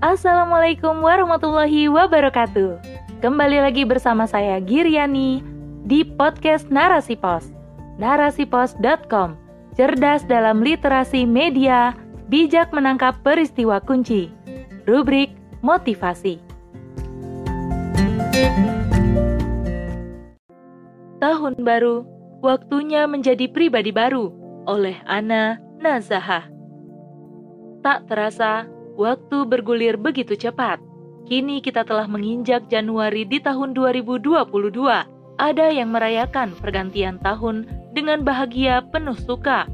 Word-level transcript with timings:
Assalamualaikum 0.00 1.04
warahmatullahi 1.04 1.92
wabarakatuh. 1.92 2.80
Kembali 3.20 3.60
lagi 3.60 3.84
bersama 3.84 4.24
saya 4.24 4.56
Giriani 4.56 5.44
di 5.84 6.08
podcast 6.08 6.72
Narasi 6.72 7.20
Pos. 7.20 7.52
Narasipos.com. 8.00 9.36
Cerdas 9.76 10.24
dalam 10.24 10.64
literasi 10.64 11.28
media, 11.28 11.92
bijak 12.32 12.72
menangkap 12.72 13.20
peristiwa 13.20 13.76
kunci. 13.84 14.32
Rubrik 14.88 15.36
motivasi. 15.60 16.40
Tahun 21.20 21.54
baru, 21.60 22.08
waktunya 22.40 23.04
menjadi 23.04 23.52
pribadi 23.52 23.92
baru 23.92 24.32
oleh 24.64 24.96
Ana 25.04 25.60
Nazahah. 25.76 26.48
Tak 27.84 28.08
terasa, 28.08 28.64
Waktu 29.00 29.48
bergulir 29.48 29.96
begitu 29.96 30.36
cepat. 30.36 30.76
Kini 31.24 31.64
kita 31.64 31.88
telah 31.88 32.04
menginjak 32.04 32.68
Januari 32.68 33.24
di 33.24 33.40
tahun 33.40 33.72
2022. 33.72 34.36
Ada 35.40 35.66
yang 35.72 35.96
merayakan 35.96 36.52
pergantian 36.60 37.16
tahun 37.24 37.64
dengan 37.96 38.20
bahagia 38.28 38.84
penuh 38.92 39.16
suka. 39.16 39.64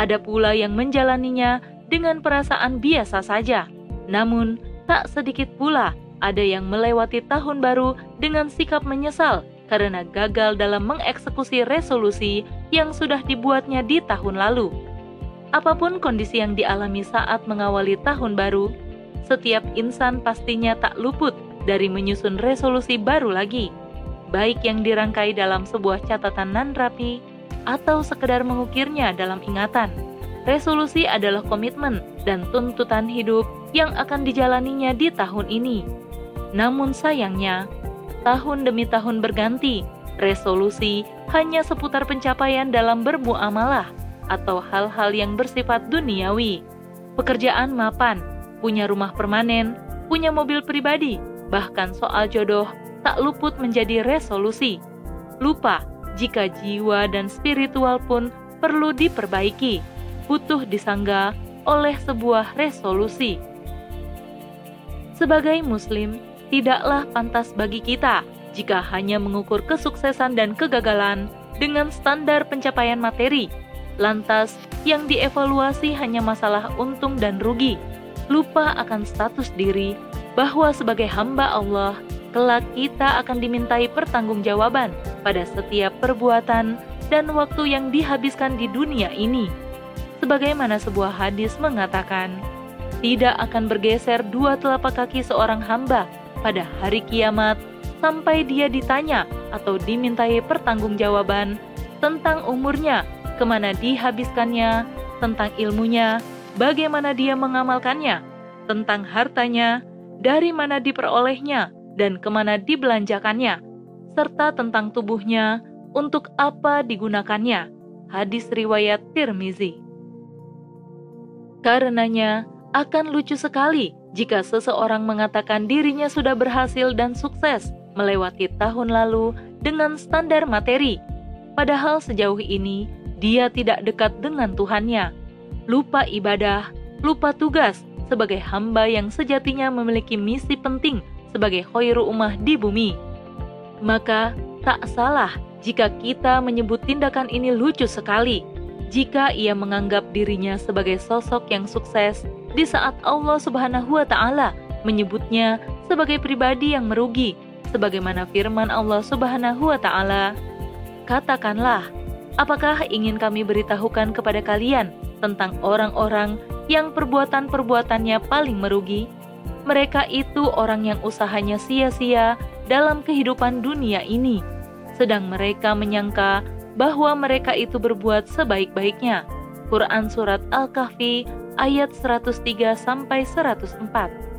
Ada 0.00 0.16
pula 0.16 0.56
yang 0.56 0.72
menjalaninya 0.72 1.60
dengan 1.92 2.24
perasaan 2.24 2.80
biasa 2.80 3.20
saja. 3.20 3.68
Namun, 4.08 4.56
tak 4.88 5.12
sedikit 5.12 5.52
pula 5.60 5.92
ada 6.24 6.40
yang 6.40 6.64
melewati 6.64 7.20
tahun 7.28 7.60
baru 7.60 8.00
dengan 8.16 8.48
sikap 8.48 8.80
menyesal 8.80 9.44
karena 9.68 10.08
gagal 10.08 10.56
dalam 10.56 10.88
mengeksekusi 10.88 11.68
resolusi 11.68 12.48
yang 12.72 12.96
sudah 12.96 13.20
dibuatnya 13.28 13.84
di 13.84 14.00
tahun 14.08 14.40
lalu. 14.40 14.72
Apa 15.50 15.74
pun 15.74 15.98
kondisi 15.98 16.38
yang 16.38 16.54
dialami 16.54 17.02
saat 17.02 17.42
mengawali 17.50 17.98
tahun 18.06 18.38
baru, 18.38 18.70
setiap 19.26 19.66
insan 19.74 20.22
pastinya 20.22 20.78
tak 20.78 20.94
luput 20.94 21.34
dari 21.66 21.90
menyusun 21.90 22.38
resolusi 22.38 22.94
baru 22.94 23.34
lagi, 23.34 23.74
baik 24.30 24.62
yang 24.62 24.86
dirangkai 24.86 25.34
dalam 25.34 25.66
sebuah 25.66 26.06
catatan 26.06 26.54
nan 26.54 26.70
rapi 26.78 27.18
atau 27.66 27.98
sekedar 27.98 28.46
mengukirnya 28.46 29.10
dalam 29.10 29.42
ingatan. 29.42 29.90
Resolusi 30.46 31.04
adalah 31.04 31.44
komitmen 31.44 32.00
dan 32.24 32.46
tuntutan 32.54 33.10
hidup 33.10 33.44
yang 33.74 33.92
akan 33.98 34.24
dijalaninya 34.24 34.94
di 34.94 35.12
tahun 35.12 35.50
ini. 35.50 35.84
Namun 36.54 36.94
sayangnya, 36.94 37.66
tahun 38.22 38.64
demi 38.64 38.88
tahun 38.88 39.20
berganti, 39.20 39.84
resolusi 40.22 41.04
hanya 41.34 41.60
seputar 41.60 42.08
pencapaian 42.08 42.72
dalam 42.72 43.04
bermuamalah 43.04 43.99
atau 44.30 44.62
hal-hal 44.62 45.10
yang 45.10 45.34
bersifat 45.34 45.90
duniawi. 45.90 46.62
Pekerjaan 47.18 47.74
mapan, 47.74 48.22
punya 48.62 48.86
rumah 48.86 49.10
permanen, 49.12 49.74
punya 50.06 50.30
mobil 50.30 50.62
pribadi, 50.62 51.18
bahkan 51.50 51.90
soal 51.90 52.30
jodoh 52.30 52.70
tak 53.02 53.18
luput 53.18 53.58
menjadi 53.58 54.06
resolusi. 54.06 54.78
Lupa 55.42 55.82
jika 56.14 56.46
jiwa 56.46 57.10
dan 57.10 57.26
spiritual 57.26 57.98
pun 58.06 58.30
perlu 58.62 58.94
diperbaiki, 58.94 59.82
butuh 60.30 60.62
disangga 60.64 61.34
oleh 61.66 61.98
sebuah 62.06 62.54
resolusi. 62.54 63.36
Sebagai 65.18 65.60
Muslim, 65.60 66.16
tidaklah 66.48 67.04
pantas 67.12 67.52
bagi 67.52 67.84
kita 67.84 68.24
jika 68.56 68.82
hanya 68.90 69.20
mengukur 69.20 69.62
kesuksesan 69.62 70.34
dan 70.34 70.56
kegagalan 70.56 71.28
dengan 71.60 71.92
standar 71.92 72.48
pencapaian 72.48 72.98
materi 72.98 73.52
Lantas, 74.00 74.56
yang 74.88 75.04
dievaluasi 75.04 75.92
hanya 75.92 76.24
masalah 76.24 76.72
untung 76.80 77.20
dan 77.20 77.36
rugi, 77.36 77.76
lupa 78.32 78.72
akan 78.80 79.04
status 79.04 79.52
diri 79.60 79.92
bahwa 80.32 80.72
sebagai 80.72 81.04
hamba 81.04 81.52
Allah, 81.52 82.00
kelak 82.32 82.64
kita 82.72 83.20
akan 83.20 83.44
dimintai 83.44 83.92
pertanggungjawaban 83.92 84.88
pada 85.20 85.44
setiap 85.44 85.92
perbuatan 86.00 86.80
dan 87.12 87.24
waktu 87.28 87.76
yang 87.76 87.92
dihabiskan 87.92 88.56
di 88.56 88.72
dunia 88.72 89.12
ini. 89.12 89.52
Sebagaimana 90.24 90.80
sebuah 90.80 91.12
hadis 91.12 91.60
mengatakan, 91.60 92.32
tidak 93.04 93.36
akan 93.36 93.68
bergeser 93.68 94.24
dua 94.32 94.56
telapak 94.56 94.96
kaki 94.96 95.20
seorang 95.20 95.60
hamba 95.60 96.08
pada 96.40 96.64
hari 96.80 97.04
kiamat 97.04 97.60
sampai 98.00 98.48
dia 98.48 98.68
ditanya 98.68 99.28
atau 99.52 99.76
dimintai 99.76 100.40
pertanggungjawaban 100.44 101.60
tentang 102.00 102.44
umurnya 102.48 103.04
ke 103.40 103.44
mana 103.48 103.72
dihabiskannya, 103.72 104.84
tentang 105.24 105.48
ilmunya, 105.56 106.20
bagaimana 106.60 107.16
dia 107.16 107.32
mengamalkannya, 107.32 108.20
tentang 108.68 109.00
hartanya, 109.00 109.80
dari 110.20 110.52
mana 110.52 110.76
diperolehnya, 110.76 111.72
dan 111.96 112.20
ke 112.20 112.28
mana 112.28 112.60
dibelanjakannya, 112.60 113.64
serta 114.12 114.52
tentang 114.52 114.92
tubuhnya, 114.92 115.64
untuk 115.96 116.28
apa 116.36 116.84
digunakannya. 116.84 117.72
Hadis 118.12 118.52
riwayat 118.52 119.00
Tirmizi. 119.16 119.80
Karenanya, 121.64 122.44
akan 122.76 123.08
lucu 123.08 123.34
sekali 123.40 123.96
jika 124.12 124.44
seseorang 124.44 125.02
mengatakan 125.02 125.64
dirinya 125.64 126.06
sudah 126.12 126.36
berhasil 126.36 126.92
dan 126.92 127.16
sukses 127.16 127.72
melewati 127.96 128.52
tahun 128.60 128.92
lalu 128.92 129.32
dengan 129.64 129.96
standar 129.96 130.46
materi. 130.46 131.00
Padahal 131.58 131.98
sejauh 131.98 132.38
ini 132.38 132.99
dia 133.20 133.52
tidak 133.52 133.84
dekat 133.84 134.16
dengan 134.24 134.56
Tuhannya, 134.56 135.12
lupa 135.68 136.08
ibadah, 136.08 136.72
lupa 137.04 137.36
tugas 137.36 137.84
sebagai 138.08 138.40
hamba 138.42 138.90
yang 138.90 139.12
sejatinya 139.12 139.70
memiliki 139.70 140.18
misi 140.18 140.58
penting 140.58 141.04
sebagai 141.30 141.62
khairu 141.70 142.08
ummah 142.08 142.34
di 142.40 142.58
bumi. 142.58 142.98
Maka 143.84 144.34
tak 144.66 144.82
salah 144.90 145.30
jika 145.60 145.92
kita 146.00 146.40
menyebut 146.40 146.80
tindakan 146.88 147.28
ini 147.28 147.52
lucu 147.52 147.84
sekali 147.84 148.42
jika 148.90 149.30
ia 149.30 149.54
menganggap 149.54 150.02
dirinya 150.10 150.58
sebagai 150.58 150.98
sosok 150.98 151.46
yang 151.52 151.64
sukses 151.68 152.26
di 152.58 152.66
saat 152.66 152.96
Allah 153.06 153.38
Subhanahu 153.38 154.00
wa 154.00 154.04
taala 154.04 154.50
menyebutnya 154.82 155.62
sebagai 155.86 156.18
pribadi 156.18 156.74
yang 156.74 156.90
merugi 156.90 157.38
sebagaimana 157.70 158.26
firman 158.34 158.72
Allah 158.72 159.04
Subhanahu 159.04 159.70
wa 159.70 159.78
taala 159.78 160.34
katakanlah 161.06 161.86
Apakah 162.38 162.86
ingin 162.86 163.18
kami 163.18 163.42
beritahukan 163.42 164.14
kepada 164.14 164.38
kalian 164.38 164.94
tentang 165.18 165.58
orang-orang 165.66 166.38
yang 166.70 166.94
perbuatan-perbuatannya 166.94 168.22
paling 168.30 168.58
merugi? 168.62 169.10
Mereka 169.66 170.06
itu 170.08 170.46
orang 170.54 170.86
yang 170.86 171.00
usahanya 171.02 171.58
sia-sia 171.58 172.38
dalam 172.70 173.02
kehidupan 173.02 173.60
dunia 173.60 174.00
ini, 174.06 174.40
sedang 174.94 175.26
mereka 175.26 175.74
menyangka 175.74 176.46
bahwa 176.78 177.12
mereka 177.18 177.50
itu 177.52 177.76
berbuat 177.82 178.30
sebaik-baiknya. 178.30 179.26
Quran 179.68 180.10
Surat 180.10 180.40
Al-Kahfi 180.54 181.26
ayat 181.58 181.92
103 181.92 182.78
sampai 182.78 183.26
104. 183.26 184.30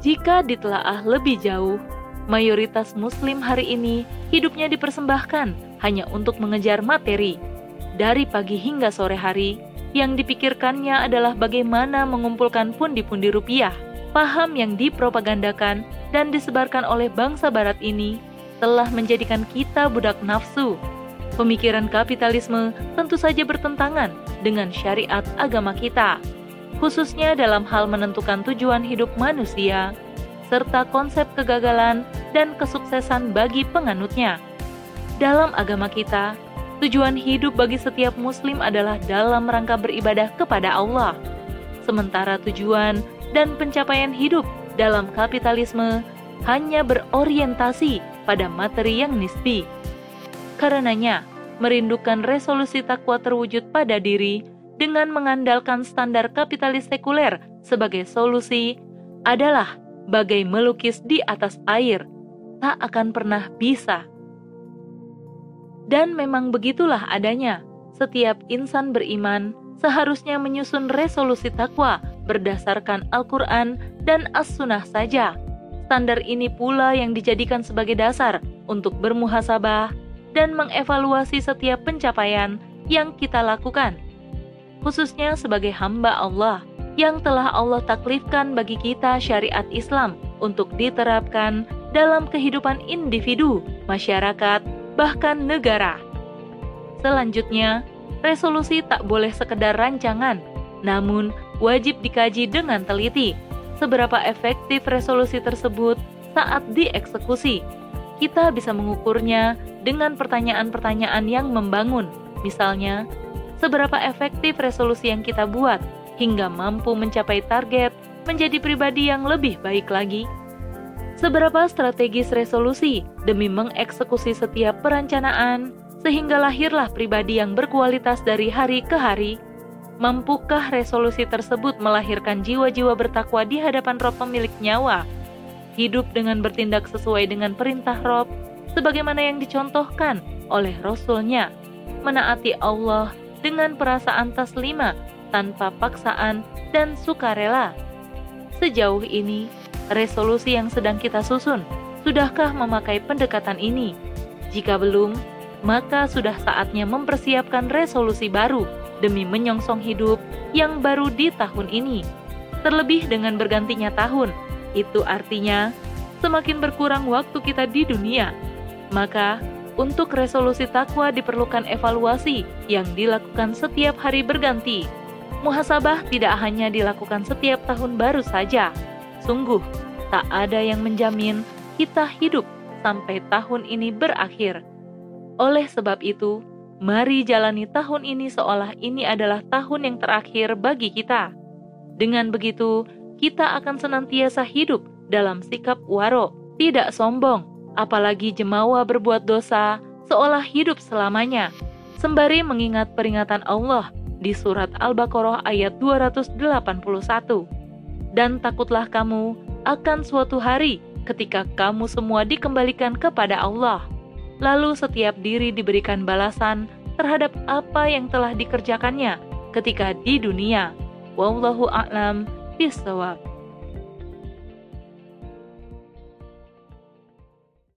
Jika 0.00 0.40
ditelaah 0.40 1.04
lebih 1.04 1.36
jauh, 1.44 1.76
mayoritas 2.24 2.96
muslim 2.96 3.44
hari 3.44 3.76
ini 3.76 4.08
hidupnya 4.32 4.70
dipersembahkan 4.72 5.69
hanya 5.80 6.06
untuk 6.12 6.40
mengejar 6.40 6.80
materi. 6.80 7.36
Dari 7.96 8.24
pagi 8.24 8.56
hingga 8.56 8.88
sore 8.88 9.16
hari, 9.16 9.60
yang 9.92 10.14
dipikirkannya 10.14 10.94
adalah 11.10 11.34
bagaimana 11.34 12.06
mengumpulkan 12.06 12.72
pundi-pundi 12.76 13.34
rupiah. 13.34 13.74
Paham 14.10 14.58
yang 14.58 14.74
dipropagandakan 14.74 15.86
dan 16.10 16.34
disebarkan 16.34 16.82
oleh 16.82 17.06
bangsa 17.10 17.46
barat 17.46 17.78
ini 17.78 18.18
telah 18.58 18.86
menjadikan 18.90 19.46
kita 19.54 19.86
budak 19.86 20.18
nafsu. 20.22 20.74
Pemikiran 21.38 21.86
kapitalisme 21.86 22.74
tentu 22.98 23.14
saja 23.14 23.46
bertentangan 23.46 24.10
dengan 24.42 24.68
syariat 24.74 25.22
agama 25.38 25.72
kita, 25.72 26.18
khususnya 26.82 27.38
dalam 27.38 27.62
hal 27.62 27.86
menentukan 27.86 28.42
tujuan 28.44 28.82
hidup 28.82 29.08
manusia, 29.14 29.94
serta 30.50 30.82
konsep 30.90 31.24
kegagalan 31.38 32.02
dan 32.34 32.52
kesuksesan 32.58 33.30
bagi 33.30 33.62
penganutnya. 33.62 34.42
Dalam 35.20 35.52
agama 35.52 35.84
kita, 35.92 36.32
tujuan 36.80 37.12
hidup 37.12 37.52
bagi 37.52 37.76
setiap 37.76 38.16
muslim 38.16 38.64
adalah 38.64 38.96
dalam 39.04 39.44
rangka 39.52 39.76
beribadah 39.76 40.32
kepada 40.40 40.72
Allah. 40.72 41.12
Sementara 41.84 42.40
tujuan 42.40 43.04
dan 43.36 43.52
pencapaian 43.60 44.16
hidup 44.16 44.48
dalam 44.80 45.12
kapitalisme 45.12 46.00
hanya 46.48 46.80
berorientasi 46.80 48.00
pada 48.24 48.48
materi 48.48 49.04
yang 49.04 49.20
nisbi. 49.20 49.68
Karenanya, 50.56 51.20
merindukan 51.60 52.24
resolusi 52.24 52.80
takwa 52.80 53.20
terwujud 53.20 53.68
pada 53.76 54.00
diri 54.00 54.40
dengan 54.80 55.12
mengandalkan 55.12 55.84
standar 55.84 56.32
kapitalis 56.32 56.88
sekuler 56.88 57.36
sebagai 57.60 58.08
solusi 58.08 58.80
adalah 59.28 59.76
bagai 60.08 60.48
melukis 60.48 61.04
di 61.04 61.20
atas 61.28 61.60
air, 61.68 62.08
tak 62.64 62.80
akan 62.80 63.12
pernah 63.12 63.52
bisa 63.60 64.08
dan 65.90 66.14
memang 66.14 66.54
begitulah 66.54 67.02
adanya. 67.10 67.60
Setiap 67.98 68.38
insan 68.48 68.94
beriman 68.94 69.52
seharusnya 69.82 70.38
menyusun 70.38 70.88
resolusi 70.94 71.50
takwa 71.52 72.00
berdasarkan 72.24 73.04
Al-Quran 73.10 73.76
dan 74.06 74.30
As-Sunnah 74.32 74.86
saja. 74.86 75.36
Standar 75.90 76.22
ini 76.22 76.46
pula 76.46 76.94
yang 76.94 77.12
dijadikan 77.12 77.66
sebagai 77.66 77.98
dasar 77.98 78.38
untuk 78.70 78.94
bermuhasabah 79.02 79.90
dan 80.30 80.54
mengevaluasi 80.54 81.42
setiap 81.42 81.82
pencapaian 81.82 82.62
yang 82.86 83.10
kita 83.18 83.42
lakukan, 83.42 83.98
khususnya 84.86 85.34
sebagai 85.34 85.74
hamba 85.74 86.14
Allah 86.14 86.62
yang 86.94 87.18
telah 87.18 87.50
Allah 87.50 87.82
taklifkan 87.82 88.54
bagi 88.54 88.78
kita 88.78 89.18
syariat 89.18 89.66
Islam 89.74 90.14
untuk 90.38 90.70
diterapkan 90.78 91.66
dalam 91.90 92.30
kehidupan 92.30 92.78
individu, 92.86 93.62
masyarakat, 93.90 94.62
bahkan 95.00 95.48
negara. 95.48 95.96
Selanjutnya, 97.00 97.80
resolusi 98.20 98.84
tak 98.84 99.08
boleh 99.08 99.32
sekedar 99.32 99.72
rancangan, 99.80 100.36
namun 100.84 101.32
wajib 101.56 102.04
dikaji 102.04 102.44
dengan 102.44 102.84
teliti 102.84 103.32
seberapa 103.80 104.20
efektif 104.28 104.84
resolusi 104.84 105.40
tersebut 105.40 105.96
saat 106.36 106.60
dieksekusi. 106.76 107.64
Kita 108.20 108.52
bisa 108.52 108.76
mengukurnya 108.76 109.56
dengan 109.80 110.20
pertanyaan-pertanyaan 110.20 111.24
yang 111.24 111.48
membangun, 111.48 112.04
misalnya, 112.44 113.08
seberapa 113.56 113.96
efektif 113.96 114.60
resolusi 114.60 115.08
yang 115.08 115.24
kita 115.24 115.48
buat 115.48 115.80
hingga 116.20 116.52
mampu 116.52 116.92
mencapai 116.92 117.40
target 117.48 117.96
menjadi 118.28 118.60
pribadi 118.60 119.08
yang 119.08 119.24
lebih 119.24 119.56
baik 119.64 119.88
lagi. 119.88 120.28
Seberapa 121.20 121.68
strategis 121.68 122.32
resolusi 122.32 123.04
demi 123.28 123.44
mengeksekusi 123.44 124.32
setiap 124.32 124.80
perencanaan, 124.80 125.76
sehingga 126.00 126.40
lahirlah 126.40 126.88
pribadi 126.88 127.36
yang 127.36 127.52
berkualitas 127.52 128.24
dari 128.24 128.48
hari 128.48 128.80
ke 128.80 128.96
hari 128.96 129.36
Mampukah 130.00 130.72
resolusi 130.72 131.28
tersebut 131.28 131.76
melahirkan 131.76 132.40
jiwa-jiwa 132.40 132.96
bertakwa 132.96 133.44
di 133.44 133.60
hadapan 133.60 134.00
Rob 134.00 134.16
pemilik 134.16 134.48
nyawa? 134.64 135.04
Hidup 135.76 136.08
dengan 136.16 136.40
bertindak 136.40 136.88
sesuai 136.88 137.28
dengan 137.28 137.52
perintah 137.52 138.00
Rob, 138.00 138.24
sebagaimana 138.72 139.20
yang 139.20 139.36
dicontohkan 139.36 140.24
oleh 140.48 140.72
Rasulnya, 140.80 141.52
menaati 142.00 142.56
Allah 142.64 143.12
dengan 143.44 143.76
perasaan 143.76 144.32
taslima 144.32 144.96
tanpa 145.36 145.68
paksaan 145.68 146.48
dan 146.72 146.96
sukarela. 146.96 147.76
Sejauh 148.56 149.04
ini, 149.04 149.52
resolusi 149.90 150.54
yang 150.54 150.70
sedang 150.70 150.96
kita 150.96 151.20
susun, 151.20 151.66
sudahkah 152.06 152.54
memakai 152.54 153.02
pendekatan 153.02 153.58
ini? 153.58 153.92
Jika 154.54 154.78
belum, 154.78 155.14
maka 155.60 156.08
sudah 156.08 156.34
saatnya 156.40 156.88
mempersiapkan 156.88 157.68
resolusi 157.68 158.30
baru 158.30 158.64
demi 159.04 159.26
menyongsong 159.26 159.82
hidup 159.82 160.16
yang 160.56 160.80
baru 160.80 161.12
di 161.12 161.28
tahun 161.34 161.68
ini. 161.68 162.06
Terlebih 162.60 163.08
dengan 163.08 163.36
bergantinya 163.40 163.88
tahun, 163.92 164.32
itu 164.76 165.00
artinya 165.04 165.72
semakin 166.20 166.60
berkurang 166.60 167.08
waktu 167.08 167.38
kita 167.40 167.64
di 167.66 167.88
dunia. 167.88 168.32
Maka, 168.92 169.40
untuk 169.80 170.12
resolusi 170.12 170.68
takwa 170.68 171.08
diperlukan 171.08 171.64
evaluasi 171.64 172.44
yang 172.68 172.84
dilakukan 172.92 173.56
setiap 173.56 173.96
hari 173.96 174.20
berganti. 174.20 174.84
Muhasabah 175.40 176.04
tidak 176.12 176.36
hanya 176.36 176.68
dilakukan 176.68 177.24
setiap 177.24 177.64
tahun 177.64 177.96
baru 177.96 178.20
saja. 178.20 178.68
Sungguh, 179.24 179.60
tak 180.08 180.26
ada 180.32 180.58
yang 180.60 180.84
menjamin 180.84 181.44
kita 181.76 182.08
hidup 182.08 182.44
sampai 182.80 183.20
tahun 183.28 183.68
ini 183.68 183.92
berakhir. 183.92 184.64
Oleh 185.40 185.68
sebab 185.68 186.04
itu, 186.04 186.44
Mari 186.80 187.28
jalani 187.28 187.68
tahun 187.68 188.08
ini 188.08 188.32
seolah 188.32 188.72
ini 188.80 189.04
adalah 189.04 189.44
tahun 189.52 189.84
yang 189.84 189.96
terakhir 190.00 190.56
bagi 190.56 190.88
kita. 190.88 191.28
Dengan 192.00 192.32
begitu, 192.32 192.88
kita 193.20 193.60
akan 193.60 193.76
senantiasa 193.76 194.40
hidup 194.40 194.80
dalam 195.12 195.44
sikap 195.44 195.76
waro, 195.84 196.32
tidak 196.56 196.96
sombong, 196.96 197.44
apalagi 197.76 198.32
jemawa 198.32 198.80
berbuat 198.88 199.28
dosa, 199.28 199.76
seolah 200.08 200.40
hidup 200.40 200.80
selamanya, 200.80 201.52
sembari 202.00 202.40
mengingat 202.40 202.96
peringatan 202.96 203.44
Allah 203.44 203.92
di 204.24 204.32
surat 204.32 204.72
Al-Baqarah 204.80 205.44
ayat 205.44 205.76
281. 205.84 207.59
Dan 208.10 208.42
takutlah 208.42 208.90
kamu 208.90 209.38
akan 209.62 210.02
suatu 210.02 210.42
hari 210.42 210.82
ketika 211.06 211.46
kamu 211.54 211.86
semua 211.86 212.26
dikembalikan 212.26 212.98
kepada 212.98 213.38
Allah 213.38 213.86
lalu 214.40 214.72
setiap 214.72 215.14
diri 215.20 215.52
diberikan 215.52 216.08
balasan 216.08 216.66
terhadap 216.96 217.30
apa 217.46 217.86
yang 217.86 218.08
telah 218.08 218.32
dikerjakannya 218.32 219.20
ketika 219.52 219.92
di 220.02 220.16
dunia. 220.16 220.72
Wallahu 221.14 221.68
a'lam 221.68 222.24
bishawab. 222.56 223.29